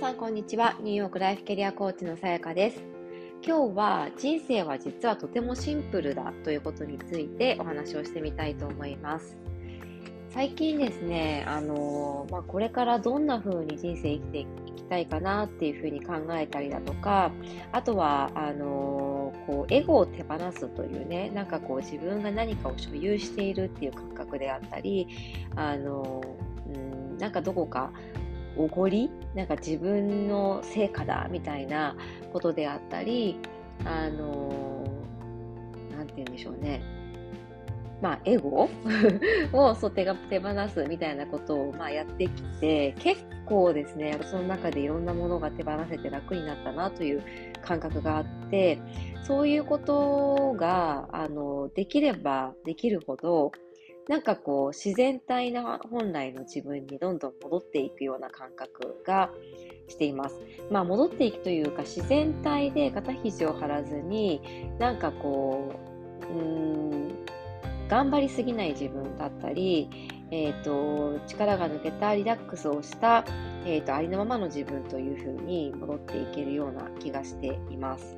[0.00, 0.78] さんこんにちは。
[0.80, 2.82] ニューヨークライフキャリアコーチのさやかです。
[3.46, 9.36] 今日は人生は実はとてもシンプルだということについてお話をしてみたいと思います。
[10.30, 17.30] 最近ですね、あのまあ、これからどんな風に人生生きていきたいかなっていう風に考えたりだとか、
[17.70, 25.06] あとは、あのこう、エゴを手放すというね、なんかこう自分が何かを所有しているっていう感覚であったり、
[25.56, 26.22] あの
[26.74, 27.92] うん、なんかどこか
[28.56, 29.10] おごり？
[29.34, 31.96] なんか自分の成果だみたいな
[32.32, 33.38] ことであったり、
[33.84, 34.84] あの
[35.96, 36.82] なんて言うんでしょうね。
[38.02, 38.68] まあ、エゴ？
[39.52, 47.22] をそう手が手放すみたいなことを、まあ、やってきて、結構ですね、その中でいろんなものが手放せて楽になったなという
[47.62, 48.78] 感覚があって、
[49.22, 53.52] そういうことが、あの、できればできるほど、
[54.08, 59.30] なんかこう自然体な本来の自分にどんどん戻っていくような感覚が
[59.88, 60.36] しています。
[60.70, 64.40] まあ戻っていくというか自然体で肩肘を張らずに
[64.78, 65.72] なんかこ
[66.22, 67.26] う、うーん、
[67.88, 69.88] 頑張りすぎない自分だったり、
[70.30, 73.24] えーと、力が抜けたリラックスをした、
[73.64, 78.16] えーとありのままの自分というふうに戻っていけるような気がしています。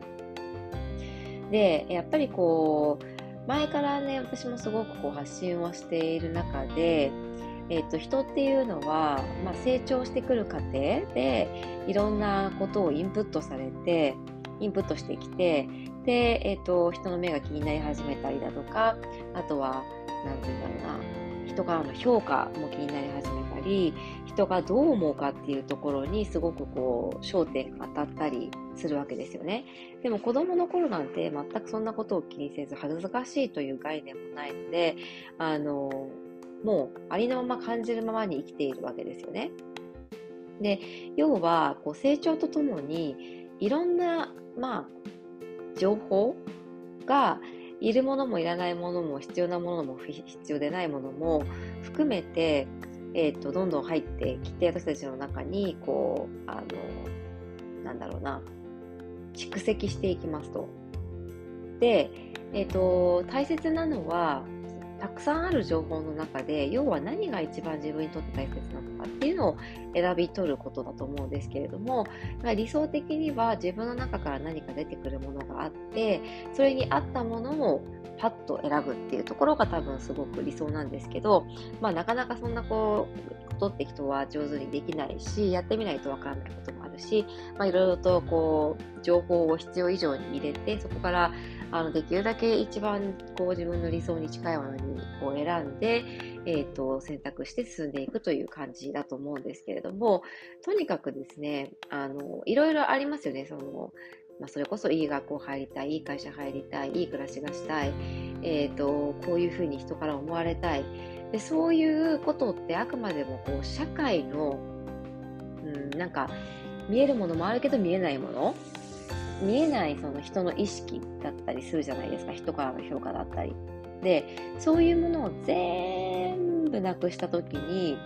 [1.50, 3.11] で、やっぱりこう、
[3.46, 7.10] 前からね、私もすごくこう発信をしている中で、
[7.68, 11.48] え、ー、と、人っていうのは、まあ、成長してくる過程で、
[11.86, 14.14] いろんなことをインプットされて、
[14.60, 15.68] インプットしてきて、
[16.04, 18.96] で、え、ー、と、人の目が気になり始めたりだとか、
[19.34, 19.82] あとは、
[20.24, 23.94] 何て言うんだろうな、人からの評価も気になり始めたり、
[24.26, 29.64] 人がどう思うかっていうところにすごくこう焦点が当たったりするわけですよね。
[30.02, 34.96] でも子供の頃なんて全くそんなことを気にせず恥ずかしいという概念もないので、
[35.38, 36.08] あの、
[36.64, 39.50] もうありのまま感じるままに生きているわけですよね。
[40.60, 40.80] で、
[41.16, 46.36] 要はこう成長とともにいろんな、まあ、情報
[47.05, 47.40] が
[47.82, 51.42] いるものもいらないものも必要なものも必要でないものも
[51.82, 52.68] 含めて、
[53.12, 56.62] え、ー、と、どんどん入ってきて、私たちの中に、こう、あの、
[57.84, 58.40] なんだろうな、
[59.34, 60.68] 蓄積していきますと。
[61.80, 62.08] で、
[62.52, 64.44] えっ、ー、と、大切なのは、
[65.02, 69.57] たくさんある情報の中で、要は何が一番自分にとって大切なのかっていうのを
[69.95, 72.07] 選び取ることだと思うんですけれども、
[72.55, 76.20] 理想的には自分の中から何か出てくるものがあって、
[76.55, 77.83] それに合ったものを
[78.17, 81.46] パッと選ぶっていうところが多分すごく理想なんですけど、
[81.80, 83.08] まあなかなかそんなこ
[83.51, 87.25] う、ことって人は上手にできないし、やってみないとわからないこともるし、
[87.58, 91.33] まあいろいろとこう、情報を必要以上に入れて、そこから
[91.73, 96.05] あのできるだけ一番こう自分の理想に近いものにこう選んで、
[96.45, 100.23] えーと、選択して進んでいくという感じだと思うんですけれども
[100.63, 103.47] とにかくですねあのいろいろありますよね。
[103.47, 103.92] その
[104.41, 107.92] まあ、それこそいい学校入りたい、いい会社入りたい、いい暮らしがしたい、
[108.42, 110.85] えーと、こういうふうに人から思われたい。
[111.30, 114.59] でそういうことってあくまでもこう社会の、
[115.64, 116.29] うん、なんか
[116.88, 118.54] 見えるものもあるけど見えないもの？
[119.42, 122.32] 見えないその人の意識だったりするじゃないですか。
[122.32, 123.54] 人からの評価だったり。
[124.02, 127.96] でそういうものを全部なくした時に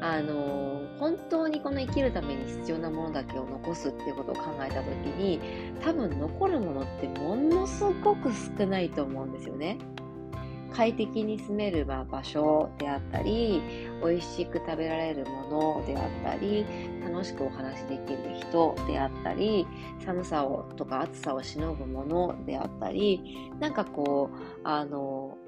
[0.00, 5.40] あの本当にこの生きるために必要なものだけを残すっていうことを考えた時に
[5.80, 9.78] 多分残るものってものすごく少ないと思うんですよね。
[10.74, 13.62] 快適に住める場所であったり
[14.02, 16.66] 美味しく食べられるものであったり
[17.02, 19.66] 楽しくお話しできる人であったり
[20.04, 25.38] 寒さをとか暑さをしのぐものであったりなんかこうあの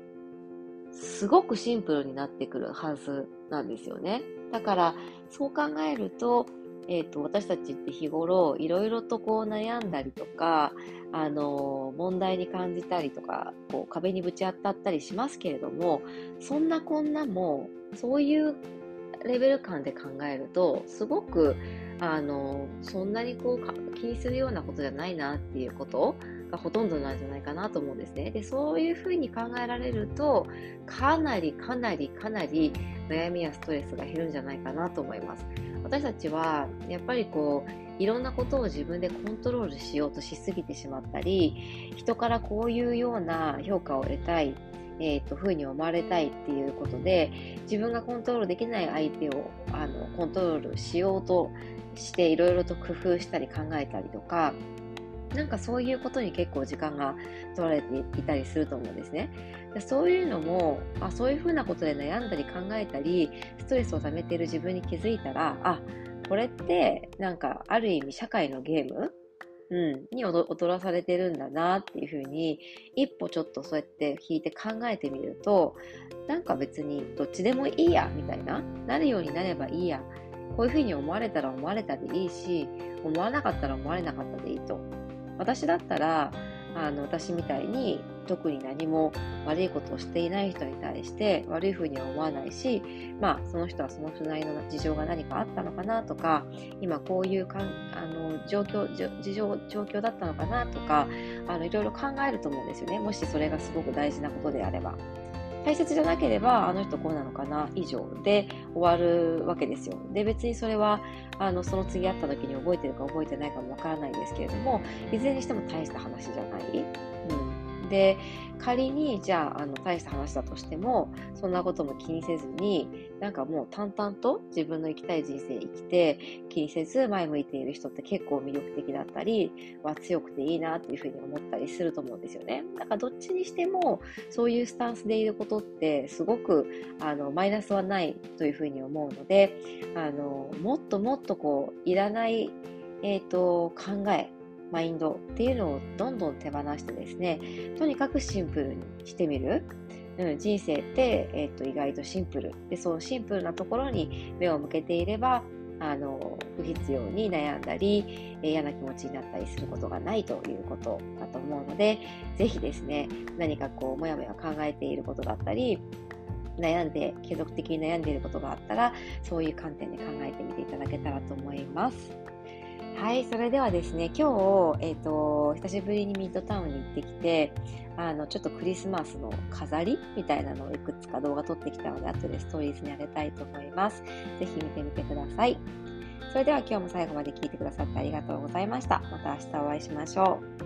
[0.93, 4.23] すごくシンプルになってくるはずなんですよね。
[4.53, 4.95] だから
[5.29, 6.47] そう考えると
[6.89, 10.73] えーと、私たちって日頃いろいろとこう悩んだりとか、
[11.13, 16.03] あの問題に感じたりとかこう壁にぶち当たったりしますけれども
[16.41, 18.55] そんなこんなもそういう
[19.25, 21.57] レベル感で考えるとすごく
[22.01, 26.17] あのそんなにこう気にするようなことじゃないなっていうこと
[26.51, 28.31] がほとんどなんじゃないかなと思うんですね。
[28.31, 30.47] でそういうふうに考えられると
[30.85, 32.73] かなりかなりかなり
[33.09, 35.47] 悩みやストレスが減るんじゃないかなと思います。
[35.87, 44.55] 私たちはやっぱりこういろんなことを自分でコントロールしようとしすぎてしまったり人からこういうような評価を得たい
[44.99, 47.31] えーと、ふうに思われたいっていうことで
[47.65, 51.51] 自分がコントロールできない相手をあのコントロールしようと
[51.95, 54.55] していろいろと工夫したり考えたりとか
[55.37, 57.15] なんかそういうことに結構時間が
[57.55, 59.31] 取られていたりすると思うんですね。
[59.75, 65.81] でそういうのもあそういうふうなことで悩んだり考えたりストレスを溜めてる自分に気づいたらあ
[66.29, 69.13] これってなんかある意味社会のゲーム？
[69.69, 72.61] うん、に踊らされてるんだなっていうふうに、
[72.95, 75.75] 一歩ちょっとそうやって引いて考えてみると、
[76.29, 80.01] なんか別にどっちでもいいや、みたいな、なるようになればいいや、
[80.57, 82.69] こういうふうに思われたら思われたでいいし、
[83.03, 84.79] 思わなかったら思われなかったでいいと。
[85.39, 86.33] 私だったら、
[86.75, 89.13] あの、私みたいに特に何も
[89.47, 92.83] 悪いことをしていない人に対して悪いふうには思わないし、
[93.21, 96.45] まあ、その人はその人なりの事情が何かあったのかなとか、
[96.81, 98.89] 今こういうかんあの状況、
[99.23, 101.09] 事情、状況だったのかなとか、
[101.49, 102.99] あの、いろいろ考えると思うんですよね。
[102.99, 104.95] もしそれがすごく大事なことであれば。
[105.67, 109.99] 大切じゃなければ、あの人こうなのかな、以上で終わるわけですよ。
[110.13, 111.01] で、別にそれは、
[111.41, 114.81] あの、その次会った時に覚えてるか覚えてないかもわからないんですけれども、
[115.11, 116.85] いずれにしても大した話じゃない。
[117.31, 117.66] うん。
[117.89, 118.17] で、
[118.59, 122.89] 仮にじゃああの大した話だとしてもそんなことも気にせずに
[123.21, 126.19] なんかもう淡々と自分の生きたい人生生きて
[126.49, 132.65] 気にせず前向いている人って結構魅力的だったりは強くていいなっていうふうに思ったりすると思うんですよね。
[132.79, 134.01] だからどっちにしても
[134.31, 136.67] そういうスタンスでいることってすごく
[137.01, 139.57] あのマイナスはないというふうに思うので
[139.95, 142.51] あのもっともっとこういらない、
[143.03, 144.31] えーと考え
[144.73, 147.41] マインドっていうのをどんどん手放してですね、
[147.79, 149.65] とにかくシンプルにしてみる。
[150.19, 152.53] うん、人生って、えー、と意外とシンプル。
[152.71, 155.43] で、そうシンプルなところに目を向けていれば、
[155.79, 161.99] あの、不必要に悩んだり、嫌な気持ちになったりすることがないということだと思うので、
[162.37, 165.79] ぜひですね、何かこう、もやもや考えていることだったり、
[166.59, 172.36] 悩んで、継続的に悩んでいることがあったら、そういう観点で考えてみていただけたらと思います。
[173.01, 177.53] はい、それではですね、今日、えっ、ー、と、久しぶりにミッドタウンに行ってきて、
[177.99, 184.03] あの、ちょっとクリスマスの飾りみたいなのをいくつか動画撮ってきたので、後でストーリーズにあげたいと思います。
[184.39, 185.59] ぜひ見てみてください。
[186.33, 189.01] それでは今日も最後まで聞いてくださってありがとうございました。
[189.11, 190.66] また明日お会いしましょう。